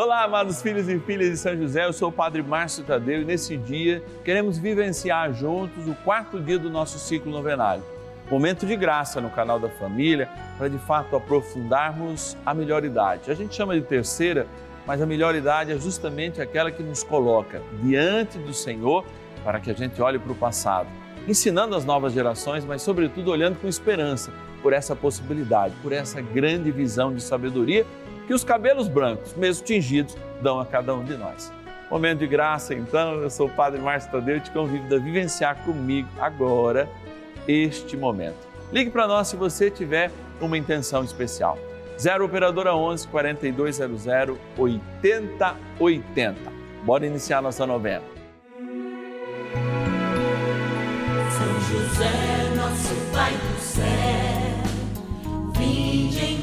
[0.00, 3.24] Olá, amados filhos e filhas de São José, eu sou o Padre Márcio Tadeu e
[3.24, 7.82] nesse dia queremos vivenciar juntos o quarto dia do nosso ciclo novenário.
[8.30, 13.28] Momento de graça no canal da família, para de fato aprofundarmos a melhor idade.
[13.28, 14.46] A gente chama de terceira,
[14.86, 19.04] mas a melhor idade é justamente aquela que nos coloca diante do Senhor
[19.42, 20.88] para que a gente olhe para o passado,
[21.26, 26.70] ensinando as novas gerações, mas sobretudo olhando com esperança por essa possibilidade, por essa grande
[26.70, 27.84] visão de sabedoria
[28.28, 31.50] que os cabelos brancos, mesmo tingidos, dão a cada um de nós.
[31.90, 35.56] Momento de graça, então, eu sou o Padre Márcio Tadeu e te convido a vivenciar
[35.64, 36.86] comigo agora
[37.48, 38.46] este momento.
[38.70, 40.10] Ligue para nós se você tiver
[40.42, 41.58] uma intenção especial.
[41.98, 44.06] 0 Operadora 11 4200
[44.58, 46.52] 8080.
[46.84, 48.04] Bora iniciar nossa novena.
[51.30, 53.84] São José, nosso Pai do céu,
[55.56, 56.42] vinde em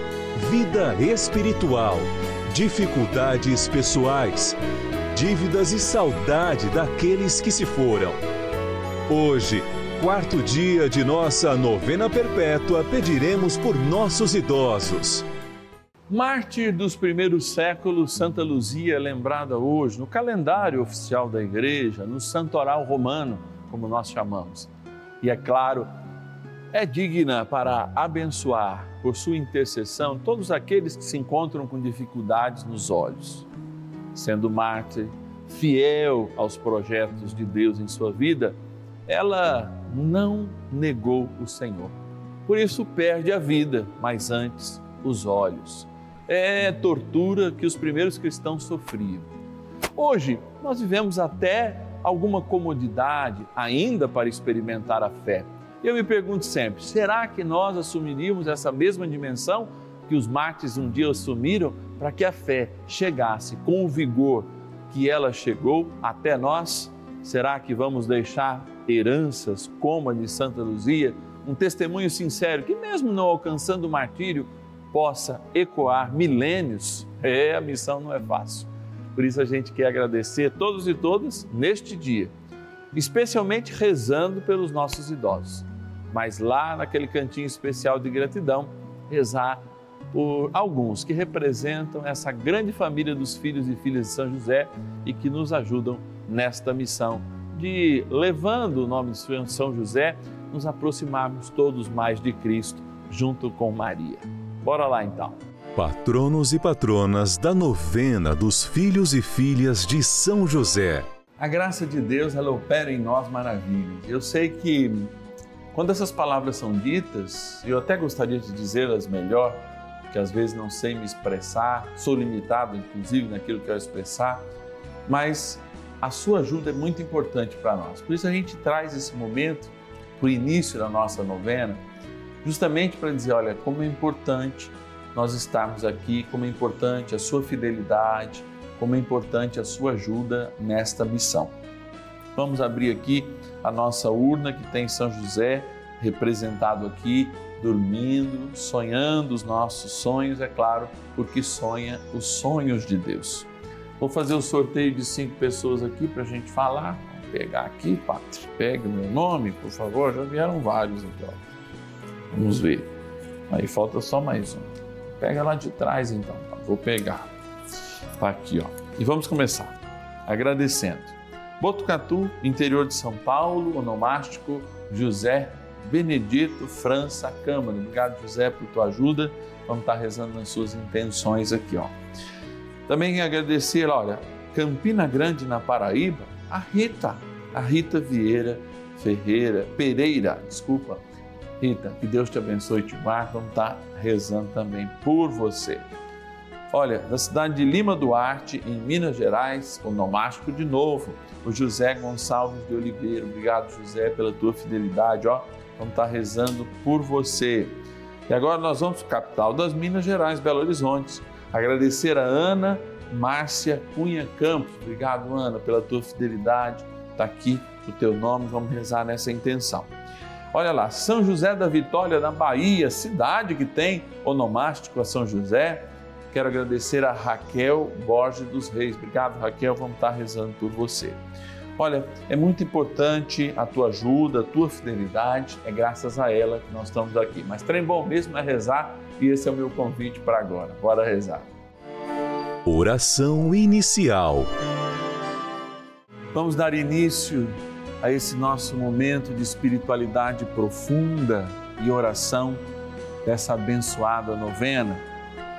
[0.49, 1.97] vida espiritual,
[2.53, 4.57] dificuldades pessoais,
[5.15, 8.11] dívidas e saudade daqueles que se foram.
[9.09, 9.61] Hoje,
[10.01, 15.23] quarto dia de nossa novena perpétua, pediremos por nossos idosos.
[16.09, 22.19] Mártir dos primeiros séculos, Santa Luzia é lembrada hoje no calendário oficial da Igreja, no
[22.19, 24.67] Santoral Romano, como nós chamamos.
[25.21, 25.87] E é claro,
[26.73, 32.89] é digna para abençoar por sua intercessão todos aqueles que se encontram com dificuldades nos
[32.89, 33.45] olhos.
[34.13, 35.07] Sendo mártir,
[35.47, 38.55] fiel aos projetos de Deus em sua vida,
[39.07, 41.89] ela não negou o Senhor.
[42.47, 45.87] Por isso perde a vida, mas antes os olhos.
[46.27, 49.21] É tortura que os primeiros cristãos sofriam.
[49.95, 55.43] Hoje, nós vivemos até alguma comodidade ainda para experimentar a fé.
[55.83, 59.67] Eu me pergunto sempre: será que nós assumiríamos essa mesma dimensão
[60.07, 64.45] que os mártires um dia assumiram para que a fé chegasse com o vigor
[64.91, 66.93] que ela chegou até nós?
[67.23, 71.15] Será que vamos deixar heranças como a de Santa Luzia,
[71.47, 74.47] um testemunho sincero que, mesmo não alcançando o martírio,
[74.91, 77.07] possa ecoar milênios?
[77.23, 78.67] É, a missão não é fácil.
[79.15, 82.29] Por isso a gente quer agradecer todos e todas neste dia,
[82.95, 85.70] especialmente rezando pelos nossos idosos.
[86.13, 88.67] Mas lá naquele cantinho especial de gratidão,
[89.09, 89.61] rezar
[90.11, 94.67] por alguns que representam essa grande família dos filhos e filhas de São José
[95.05, 97.21] e que nos ajudam nesta missão
[97.57, 100.17] de, levando o nome de São José,
[100.51, 104.17] nos aproximarmos todos mais de Cristo junto com Maria.
[104.63, 105.33] Bora lá então.
[105.75, 111.03] Patronos e patronas da novena dos filhos e filhas de São José.
[111.39, 114.07] A graça de Deus, ela opera em nós maravilhas.
[114.07, 114.91] Eu sei que
[115.73, 119.55] quando essas palavras são ditas, eu até gostaria de dizê-las melhor,
[120.11, 124.41] que às vezes não sei me expressar, sou limitado inclusive naquilo que eu expressar,
[125.07, 125.59] mas
[126.01, 128.01] a sua ajuda é muito importante para nós.
[128.01, 129.69] Por isso a gente traz esse momento
[130.19, 131.77] para o início da nossa novena,
[132.45, 134.69] justamente para dizer, olha, como é importante
[135.15, 138.43] nós estarmos aqui, como é importante a sua fidelidade,
[138.79, 141.49] como é importante a sua ajuda nesta missão.
[142.41, 143.23] Vamos abrir aqui
[143.63, 145.63] a nossa urna que tem São José
[145.99, 147.29] representado aqui,
[147.61, 153.45] dormindo, sonhando os nossos sonhos, é claro, porque sonha os sonhos de Deus.
[153.99, 156.97] Vou fazer o sorteio de cinco pessoas aqui para a gente falar.
[157.21, 158.49] Vou pegar aqui, Pátria.
[158.57, 160.11] Pegue o meu nome, por favor.
[160.11, 161.29] Já vieram vários então.
[162.35, 162.83] Vamos ver.
[163.51, 165.19] Aí falta só mais um.
[165.19, 166.35] Pega lá de trás então.
[166.65, 167.27] Vou pegar.
[168.19, 168.67] Tá aqui, ó.
[168.97, 169.79] E vamos começar.
[170.25, 171.20] agradecendo.
[171.61, 174.61] Botucatu, interior de São Paulo, onomástico
[174.91, 175.49] José
[175.91, 177.77] Benedito França Câmara.
[177.77, 179.31] Obrigado, José, por tua ajuda.
[179.67, 181.87] Vamos estar rezando nas suas intenções aqui, ó.
[182.87, 184.19] Também agradecer, olha,
[184.55, 187.15] Campina Grande, na Paraíba, a Rita,
[187.53, 188.59] a Rita Vieira
[189.01, 190.99] Ferreira, Pereira, desculpa.
[191.61, 193.33] Rita, que Deus te abençoe e te guarde.
[193.33, 195.79] Vamos estar rezando também por você.
[196.73, 201.13] Olha, na cidade de Lima Duarte, em Minas Gerais, o nomástico de novo,
[201.45, 203.25] o José Gonçalves de Oliveira.
[203.25, 205.27] Obrigado, José, pela tua fidelidade.
[205.27, 205.41] Ó,
[205.77, 207.67] vamos estar rezando por você.
[208.29, 211.21] E agora nós vamos para capital das Minas Gerais, Belo Horizonte.
[211.51, 212.79] Agradecer a Ana
[213.11, 214.73] Márcia Cunha Campos.
[214.81, 216.85] Obrigado, Ana, pela tua fidelidade.
[217.11, 219.83] Está aqui o teu nome, vamos rezar nessa intenção.
[220.53, 225.90] Olha lá, São José da Vitória, na Bahia, cidade que tem onomástico a São José
[226.31, 228.95] Quero agradecer a Raquel Borges dos Reis.
[228.95, 229.75] Obrigado, Raquel.
[229.75, 231.13] Vamos estar rezando por você.
[231.77, 235.59] Olha, é muito importante a tua ajuda, a tua fidelidade.
[235.65, 237.43] É graças a ela que nós estamos aqui.
[237.45, 240.73] Mas trem bom mesmo é rezar e esse é o meu convite para agora.
[240.81, 241.41] Bora rezar.
[242.65, 244.45] Oração inicial.
[246.33, 247.45] Vamos dar início
[248.01, 251.45] a esse nosso momento de espiritualidade profunda
[251.83, 252.57] e oração
[253.25, 255.10] dessa abençoada novena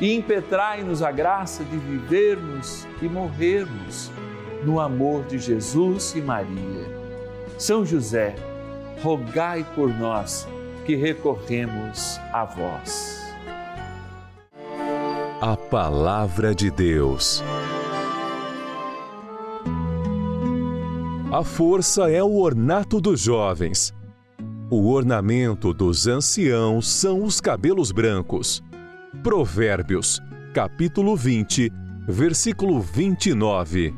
[0.00, 4.10] e impetrai-nos a graça de vivermos e morrermos
[4.64, 7.04] no amor de Jesus e Maria.
[7.58, 8.34] São José,
[9.02, 10.48] rogai por nós
[10.84, 13.22] que recorremos a vós.
[15.40, 17.42] A Palavra de Deus.
[21.30, 23.92] A força é o ornato dos jovens.
[24.70, 28.62] O ornamento dos anciãos são os cabelos brancos.
[29.22, 30.20] Provérbios,
[30.52, 31.70] capítulo 20,
[32.06, 33.94] versículo 29.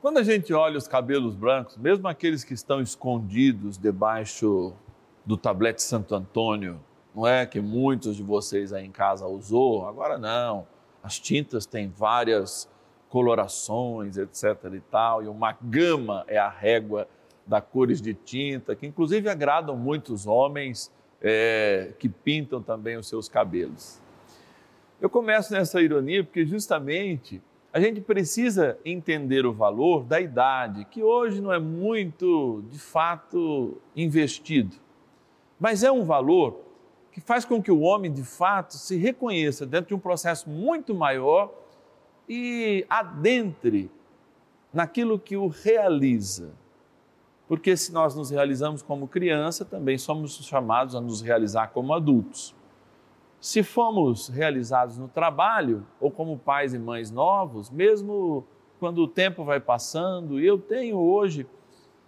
[0.00, 4.72] Quando a gente olha os cabelos brancos, mesmo aqueles que estão escondidos debaixo
[5.24, 6.80] do tablete Santo Antônio,
[7.14, 10.66] não é que muitos de vocês aí em casa usou, agora não.
[11.02, 12.68] As tintas têm várias
[13.08, 17.06] colorações, etc e tal, e uma gama é a régua
[17.46, 23.28] da cores de tinta, que inclusive agradam muitos homens é, que pintam também os seus
[23.28, 24.00] cabelos.
[25.00, 31.02] Eu começo nessa ironia porque justamente a gente precisa entender o valor da idade, que
[31.02, 34.76] hoje não é muito, de fato, investido,
[35.58, 36.60] mas é um valor
[37.12, 40.94] que faz com que o homem, de fato, se reconheça dentro de um processo muito
[40.94, 41.52] maior
[42.28, 43.90] e adentre
[44.72, 46.52] naquilo que o realiza
[47.50, 52.54] porque se nós nos realizamos como criança, também somos chamados a nos realizar como adultos.
[53.40, 58.46] Se fomos realizados no trabalho ou como pais e mães novos, mesmo
[58.78, 61.44] quando o tempo vai passando, eu tenho hoje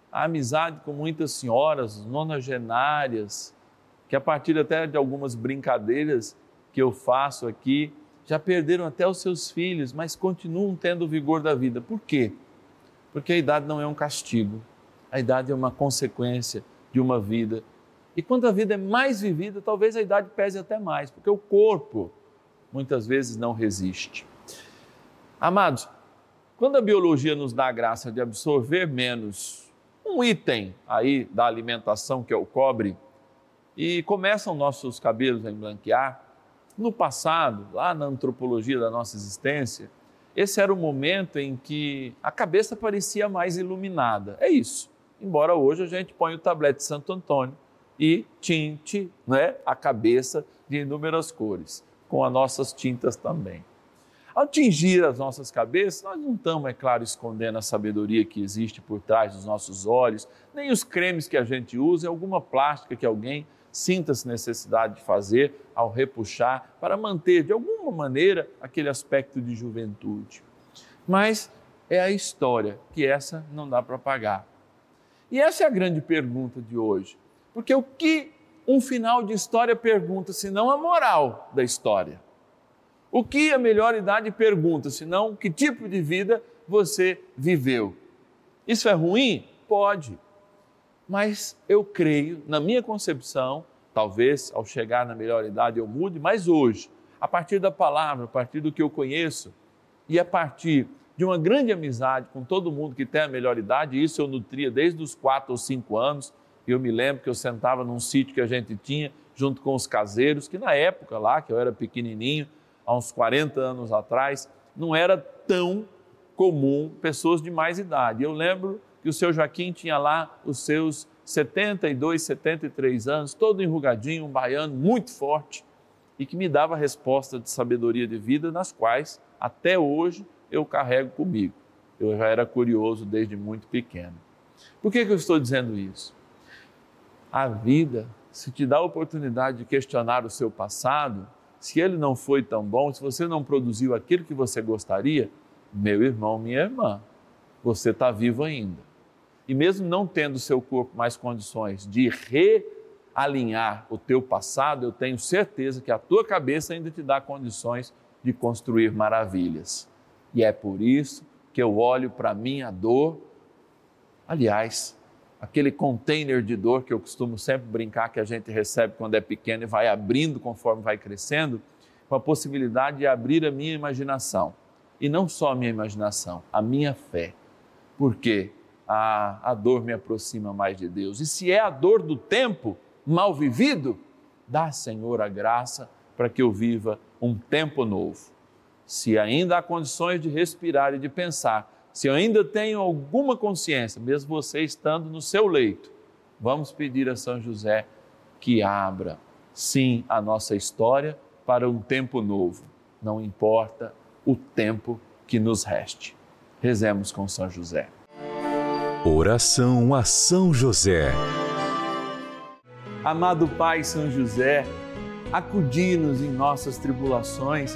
[0.09, 3.53] a amizade com muitas senhoras nonagenárias
[4.07, 6.37] que a partir até de algumas brincadeiras
[6.71, 7.91] que eu faço aqui,
[8.25, 11.81] já perderam até os seus filhos, mas continuam tendo o vigor da vida.
[11.81, 12.31] Por quê?
[13.11, 14.61] Porque a idade não é um castigo,
[15.13, 17.63] a idade é uma consequência de uma vida.
[18.17, 21.37] E quando a vida é mais vivida, talvez a idade pese até mais, porque o
[21.37, 22.11] corpo
[22.71, 24.25] muitas vezes não resiste.
[25.39, 25.87] Amados,
[26.57, 29.71] quando a biologia nos dá a graça de absorver menos
[30.03, 32.97] um item aí da alimentação, que é o cobre,
[33.77, 36.23] e começam nossos cabelos a embranquear,
[36.75, 39.91] no passado, lá na antropologia da nossa existência,
[40.35, 44.37] esse era o momento em que a cabeça parecia mais iluminada.
[44.39, 44.91] É isso.
[45.23, 47.55] Embora hoje a gente ponha o tablete de Santo Antônio
[47.97, 53.63] e tinte né, a cabeça de inúmeras cores, com as nossas tintas também.
[54.35, 58.81] Ao tingir as nossas cabeças, nós não estamos, é claro, escondendo a sabedoria que existe
[58.81, 63.05] por trás dos nossos olhos, nem os cremes que a gente usa, alguma plástica que
[63.05, 69.55] alguém sinta-se necessidade de fazer ao repuxar para manter de alguma maneira aquele aspecto de
[69.55, 70.43] juventude.
[71.07, 71.49] Mas
[71.89, 74.52] é a história que essa não dá para pagar.
[75.33, 77.17] E essa é a grande pergunta de hoje.
[77.53, 78.31] Porque o que
[78.65, 82.21] um final de história pergunta, senão a moral da história?
[83.11, 87.93] O que a melhor idade pergunta, senão que tipo de vida você viveu?
[88.65, 89.45] Isso é ruim?
[89.67, 90.17] Pode
[91.07, 96.47] mas eu creio, na minha concepção, talvez ao chegar na melhor idade eu mude, mas
[96.47, 99.53] hoje, a partir da palavra, a partir do que eu conheço
[100.07, 104.01] e a partir de uma grande amizade com todo mundo que tem a melhor idade,
[104.01, 106.33] isso eu nutria desde os quatro ou cinco anos.
[106.67, 109.85] Eu me lembro que eu sentava num sítio que a gente tinha junto com os
[109.85, 112.47] caseiros, que na época lá, que eu era pequenininho,
[112.85, 115.85] há uns 40 anos atrás, não era tão
[116.35, 118.23] comum pessoas de mais idade.
[118.23, 124.25] Eu lembro que o seu Joaquim tinha lá os seus 72, 73 anos, todo enrugadinho,
[124.25, 125.63] um baiano muito forte
[126.17, 131.09] e que me dava respostas de sabedoria de vida, nas quais até hoje eu carrego
[131.11, 131.53] comigo.
[131.99, 134.15] Eu já era curioso desde muito pequeno.
[134.81, 136.15] Por que, que eu estou dizendo isso?
[137.31, 141.27] A vida, se te dá a oportunidade de questionar o seu passado,
[141.59, 145.29] se ele não foi tão bom, se você não produziu aquilo que você gostaria,
[145.73, 147.01] meu irmão, minha irmã,
[147.63, 148.93] você está vivo ainda
[149.47, 155.19] e mesmo não tendo seu corpo mais condições de realinhar o teu passado, eu tenho
[155.19, 157.93] certeza que a tua cabeça ainda te dá condições
[158.23, 159.89] de construir maravilhas.
[160.33, 163.19] E é por isso que eu olho para minha dor,
[164.27, 164.97] aliás,
[165.39, 169.21] aquele container de dor que eu costumo sempre brincar que a gente recebe quando é
[169.21, 171.61] pequeno e vai abrindo conforme vai crescendo,
[172.09, 174.53] com a possibilidade de abrir a minha imaginação.
[174.99, 177.33] E não só a minha imaginação, a minha fé.
[177.97, 178.51] Por quê?
[178.87, 181.19] a, a dor me aproxima mais de Deus.
[181.19, 183.97] E se é a dor do tempo mal vivido,
[184.47, 188.31] dá, Senhor, a graça para que eu viva um tempo novo.
[188.93, 193.99] Se ainda há condições de respirar e de pensar, se eu ainda tenho alguma consciência,
[193.99, 195.91] mesmo você estando no seu leito,
[196.39, 197.87] vamos pedir a São José
[198.39, 199.17] que abra,
[199.51, 202.65] sim, a nossa história para um tempo novo.
[203.01, 203.91] Não importa
[204.23, 206.15] o tempo que nos reste.
[206.61, 207.89] Rezemos com São José.
[209.03, 211.11] Oração a São José.
[213.03, 214.63] Amado Pai São José,
[215.31, 217.75] acudi-nos em nossas tribulações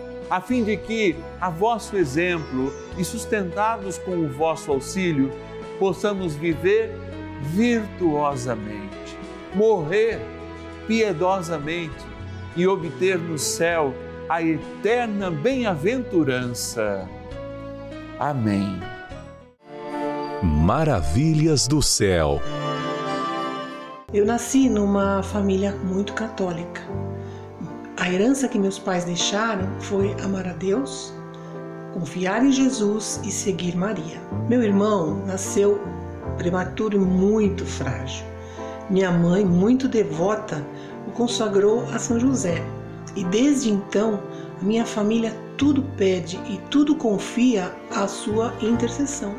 [0.31, 5.29] a fim de que, a vosso exemplo e sustentados com o vosso auxílio,
[5.77, 6.95] possamos viver
[7.41, 9.17] virtuosamente,
[9.53, 10.21] morrer
[10.87, 12.05] piedosamente
[12.55, 13.93] e obter no céu
[14.29, 17.09] a eterna bem-aventurança.
[18.17, 18.79] Amém.
[20.41, 22.39] Maravilhas do céu.
[24.13, 26.81] Eu nasci numa família muito católica.
[28.01, 31.13] A herança que meus pais deixaram foi amar a Deus,
[31.93, 34.19] confiar em Jesus e seguir Maria.
[34.49, 35.79] Meu irmão nasceu
[36.35, 38.25] prematuro e muito frágil.
[38.89, 40.65] Minha mãe, muito devota,
[41.07, 42.63] o consagrou a São José.
[43.15, 44.19] E desde então,
[44.59, 49.35] a minha família tudo pede e tudo confia à sua intercessão.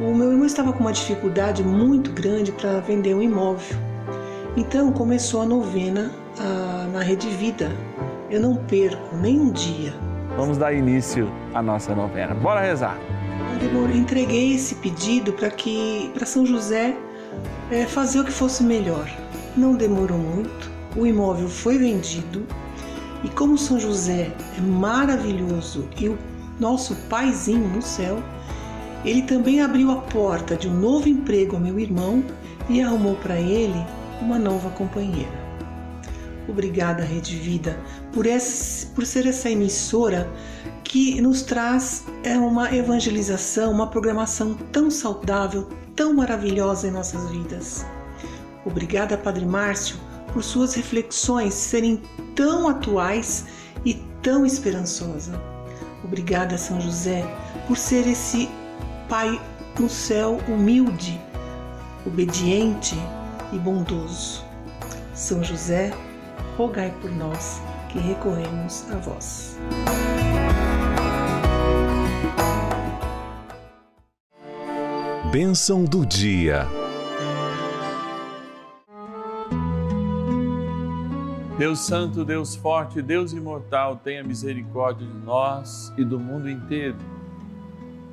[0.00, 3.91] O meu irmão estava com uma dificuldade muito grande para vender um imóvel.
[4.54, 7.74] Então começou a novena a, na Rede Vida.
[8.30, 9.94] Eu não perco nem um dia.
[10.36, 12.34] Vamos dar início à nossa novena.
[12.34, 12.98] Bora rezar.
[13.62, 16.94] Eu entreguei esse pedido para que para São José
[17.70, 19.08] é, fazer o que fosse melhor.
[19.56, 20.70] Não demorou muito.
[20.94, 22.46] O imóvel foi vendido
[23.24, 26.18] e como São José é maravilhoso e o
[26.60, 28.22] nosso paizinho no céu,
[29.02, 32.22] ele também abriu a porta de um novo emprego ao meu irmão
[32.68, 33.82] e arrumou para ele
[34.22, 35.52] uma nova companheira.
[36.48, 37.78] Obrigada, Rede Vida,
[38.12, 40.28] por, essa, por ser essa emissora
[40.84, 47.86] que nos traz é, uma evangelização, uma programação tão saudável, tão maravilhosa em nossas vidas.
[48.64, 49.96] Obrigada, Padre Márcio,
[50.32, 52.02] por suas reflexões serem
[52.34, 53.46] tão atuais
[53.84, 55.40] e tão esperançosa.
[56.04, 57.24] Obrigada, São José,
[57.66, 58.48] por ser esse
[59.08, 59.40] Pai
[59.78, 61.20] no céu humilde,
[62.06, 62.96] obediente
[63.52, 64.44] e bondoso.
[65.14, 65.92] São José,
[66.56, 69.58] rogai por nós que recorremos a vós.
[75.30, 76.66] Bênção do dia.
[81.58, 86.96] Deus Santo, Deus Forte, Deus Imortal, tenha misericórdia de nós e do mundo inteiro.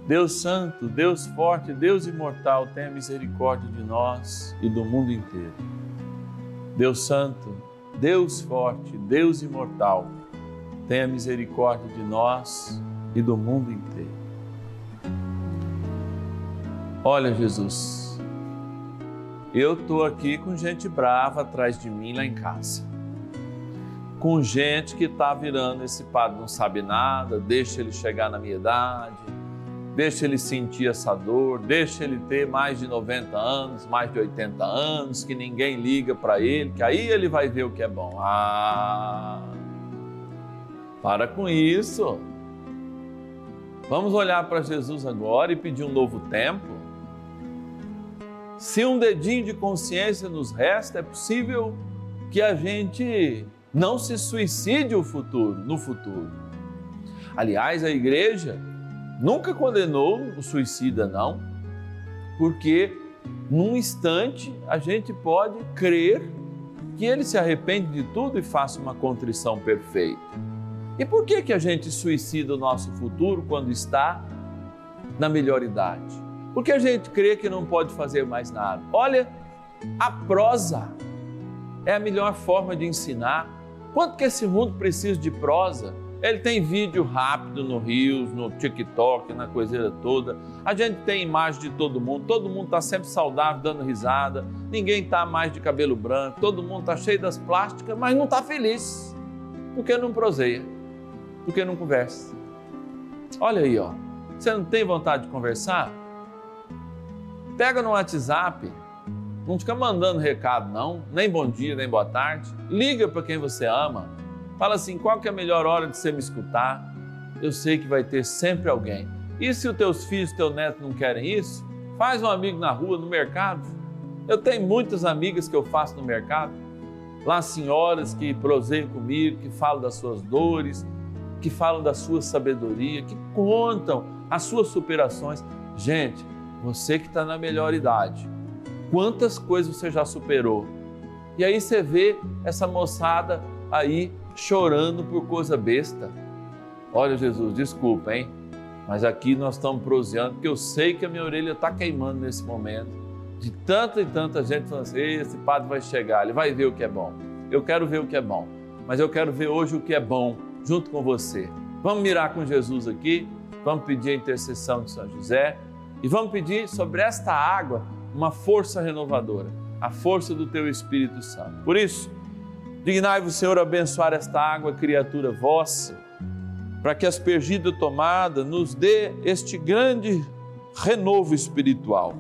[0.10, 5.54] Deus Santo, Deus Forte, Deus Imortal, tenha misericórdia de nós e do mundo inteiro.
[6.76, 7.56] Deus Santo,
[8.00, 10.08] Deus Forte, Deus Imortal,
[10.88, 12.82] tenha misericórdia de nós
[13.14, 14.10] e do mundo inteiro.
[17.04, 18.20] Olha, Jesus,
[19.54, 22.84] eu estou aqui com gente brava atrás de mim lá em casa.
[24.20, 28.56] Com gente que está virando esse padre não sabe nada, deixa ele chegar na minha
[28.56, 29.39] idade
[30.00, 34.64] deixa ele sentir essa dor, deixa ele ter mais de 90 anos, mais de 80
[34.64, 38.18] anos, que ninguém liga para ele, que aí ele vai ver o que é bom.
[38.18, 39.44] Ah,
[41.04, 42.18] para com isso.
[43.90, 46.66] Vamos olhar para Jesus agora e pedir um novo tempo.
[48.58, 51.76] Se um dedinho de consciência nos resta, é possível
[52.32, 56.32] que a gente não se suicide o futuro, no futuro.
[57.36, 58.69] Aliás, a igreja
[59.20, 61.42] nunca condenou o suicida, não,
[62.38, 62.98] porque
[63.50, 66.22] num instante a gente pode crer
[66.98, 70.20] que ele se arrepende de tudo e faça uma contrição perfeita.
[70.98, 74.24] E por que, que a gente suicida o nosso futuro quando está
[75.18, 76.14] na melhor idade?
[76.54, 78.84] Porque a gente crê que não pode fazer mais nada.
[78.92, 79.30] Olha,
[79.98, 80.90] a prosa
[81.86, 83.50] é a melhor forma de ensinar.
[83.94, 85.96] Quanto que esse mundo precisa de prosa?
[86.22, 90.38] Ele tem vídeo rápido no Rios, no TikTok, na coiseira toda.
[90.66, 94.46] A gente tem imagem de todo mundo, todo mundo está sempre saudável, dando risada.
[94.70, 98.44] Ninguém está mais de cabelo branco, todo mundo está cheio das plásticas, mas não está
[98.44, 99.16] feliz.
[99.76, 100.62] Porque não proseia,
[101.46, 102.36] porque não conversa.
[103.40, 103.94] Olha aí, ó.
[104.38, 105.90] Você não tem vontade de conversar?
[107.58, 108.70] Pega no WhatsApp,
[109.48, 112.54] não fica mandando recado, não, nem bom dia, nem boa tarde.
[112.70, 114.19] Liga para quem você ama
[114.60, 116.84] Fala assim: qual que é a melhor hora de você me escutar?
[117.42, 119.08] Eu sei que vai ter sempre alguém.
[119.40, 121.66] E se os teus filhos, teu neto não querem isso?
[121.98, 123.66] Faz um amigo na rua, no mercado.
[124.28, 126.52] Eu tenho muitas amigas que eu faço no mercado.
[127.26, 130.86] Lá senhoras que proseiam comigo, que falam das suas dores,
[131.42, 135.44] que falam da sua sabedoria, que contam as suas superações.
[135.78, 136.24] Gente,
[136.62, 138.30] você que está na melhor idade,
[138.92, 140.66] quantas coisas você já superou?
[141.38, 143.42] E aí você vê essa moçada
[143.72, 146.10] aí chorando por coisa besta.
[146.94, 148.30] Olha, Jesus, desculpa, hein?
[148.88, 152.44] Mas aqui nós estamos proseando, porque eu sei que a minha orelha está queimando nesse
[152.44, 152.90] momento.
[153.40, 156.72] De tanta e tanta gente falando assim: esse padre vai chegar, ele vai ver o
[156.72, 157.14] que é bom.
[157.52, 158.48] Eu quero ver o que é bom,
[158.88, 161.50] mas eu quero ver hoje o que é bom junto com você.
[161.84, 163.28] Vamos mirar com Jesus aqui,
[163.64, 165.58] vamos pedir a intercessão de São José
[166.02, 169.50] e vamos pedir sobre esta água uma força renovadora,
[169.80, 171.64] a força do teu Espírito Santo.
[171.64, 172.10] Por isso,
[172.84, 175.98] dignai-vos, Senhor, abençoar esta água, criatura vossa,
[176.82, 180.24] para que aspergida tomada nos dê este grande
[180.76, 182.16] renovo espiritual.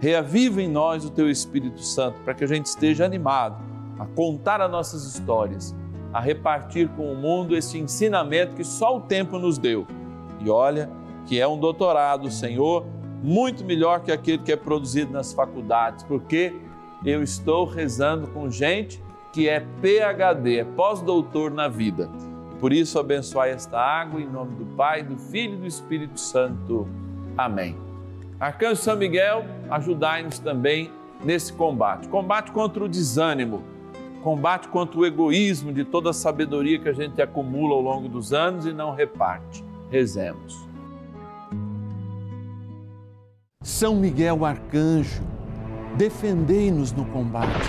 [0.00, 3.62] Reaviva em nós o teu Espírito Santo, para que a gente esteja animado
[3.98, 5.74] a contar as nossas histórias
[6.12, 9.86] a repartir com o mundo esse ensinamento que só o tempo nos deu.
[10.40, 10.90] E olha
[11.26, 12.84] que é um doutorado, Senhor,
[13.22, 16.54] muito melhor que aquele que é produzido nas faculdades, porque
[17.04, 19.02] eu estou rezando com gente
[19.32, 22.10] que é PhD, é pós-doutor na vida.
[22.60, 26.86] Por isso, abençoai esta água em nome do Pai, do Filho e do Espírito Santo.
[27.36, 27.76] Amém.
[28.38, 30.90] Arcanjo São Miguel, ajudai-nos também
[31.24, 33.62] nesse combate combate contra o desânimo
[34.22, 38.32] combate contra o egoísmo de toda a sabedoria que a gente acumula ao longo dos
[38.32, 39.64] anos e não reparte.
[39.90, 40.66] Rezemos.
[43.62, 45.22] São Miguel Arcanjo,
[45.96, 47.68] defendei-nos no combate.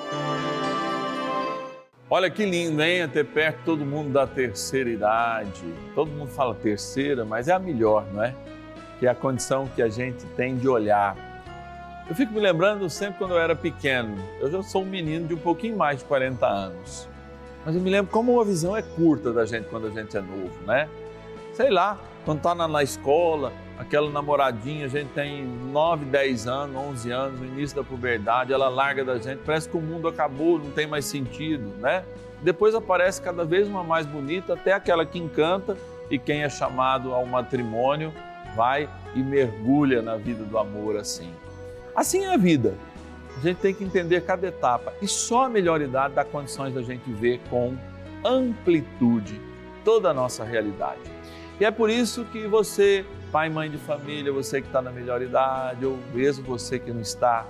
[2.11, 3.01] Olha que lindo, hein?
[3.01, 5.63] Até perto todo mundo da terceira idade.
[5.95, 8.35] Todo mundo fala terceira, mas é a melhor, não é?
[8.99, 11.31] Que é a condição que a gente tem de olhar
[12.11, 14.17] eu fico me lembrando sempre quando eu era pequeno.
[14.41, 17.07] Eu já sou um menino de um pouquinho mais de 40 anos.
[17.65, 20.19] Mas eu me lembro como a visão é curta da gente quando a gente é
[20.19, 20.89] novo, né?
[21.53, 26.75] Sei lá, quando tá na, na escola, aquela namoradinha, a gente tem 9, 10 anos,
[26.75, 30.59] 11 anos, no início da puberdade, ela larga da gente, parece que o mundo acabou,
[30.59, 32.05] não tem mais sentido, né?
[32.43, 35.75] Depois aparece cada vez uma mais bonita, até aquela que encanta,
[36.11, 38.13] e quem é chamado ao matrimônio
[38.55, 41.33] vai e mergulha na vida do amor assim.
[41.95, 42.75] Assim é a vida.
[43.35, 46.81] A gente tem que entender cada etapa e só a melhor idade dá condições da
[46.81, 47.75] gente ver com
[48.23, 49.41] amplitude
[49.83, 50.99] toda a nossa realidade.
[51.59, 55.21] E é por isso que você, pai mãe de família, você que está na melhor
[55.21, 57.45] idade, ou mesmo você que não está,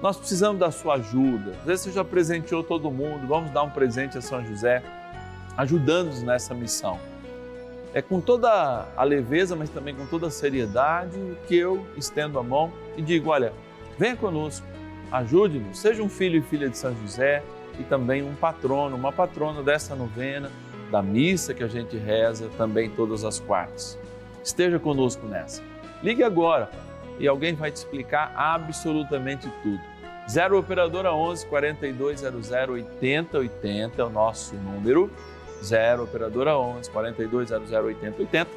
[0.00, 1.52] nós precisamos da sua ajuda.
[1.60, 4.82] Às vezes você já presenteou todo mundo, vamos dar um presente a São José,
[5.56, 6.98] ajudando-nos nessa missão
[7.92, 12.42] é com toda a leveza, mas também com toda a seriedade que eu estendo a
[12.42, 13.52] mão e digo: olha,
[13.98, 14.66] venha conosco,
[15.10, 17.42] ajude-nos, seja um filho e filha de São José
[17.78, 20.50] e também um patrono, uma patrona dessa novena,
[20.90, 23.98] da missa que a gente reza também todas as quartas.
[24.42, 25.62] Esteja conosco nessa.
[26.02, 26.70] Ligue agora
[27.18, 29.80] e alguém vai te explicar absolutamente tudo.
[30.28, 35.10] 0 Operadora 11 4200 8080 é o nosso número
[35.62, 38.50] 0 operadora 11 4200 8080.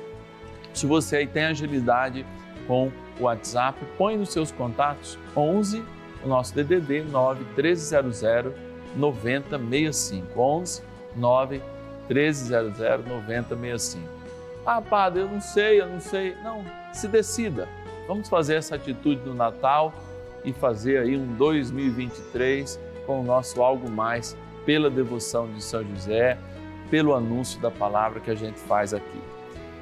[0.74, 2.26] Se você aí tem agilidade
[2.68, 5.84] com o WhatsApp, põe nos seus contatos 11
[6.24, 8.22] o nosso DDD 9 1300
[8.96, 10.82] 9065 11
[11.16, 11.62] 9
[12.10, 14.13] 1300 9065.
[14.66, 16.36] Ah, padre, eu não sei, eu não sei.
[16.44, 17.68] Não, se decida.
[18.08, 19.94] Vamos fazer essa atitude no Natal
[20.44, 26.38] e fazer aí um 2023 com o nosso algo mais pela devoção de São José
[26.90, 29.20] pelo anúncio da palavra que a gente faz aqui.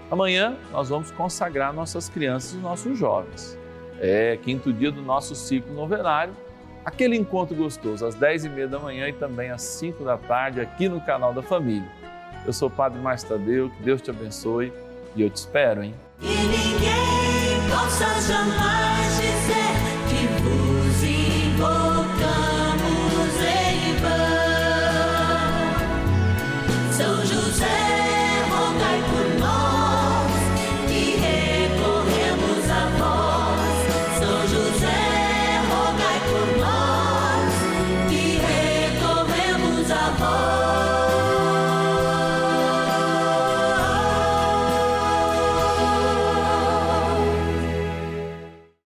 [0.10, 3.58] Amanhã nós vamos consagrar nossas crianças e nossos jovens.
[4.00, 6.34] É quinto dia do nosso ciclo novenário,
[6.84, 10.60] aquele encontro gostoso às dez e meia da manhã e também às cinco da tarde
[10.60, 12.01] aqui no canal da Família.
[12.46, 14.74] Eu sou o Padre Márcio Tadeu, que Deus te abençoe
[15.16, 15.94] e eu te espero, hein?
[16.22, 19.71] E ninguém possa jamais dizer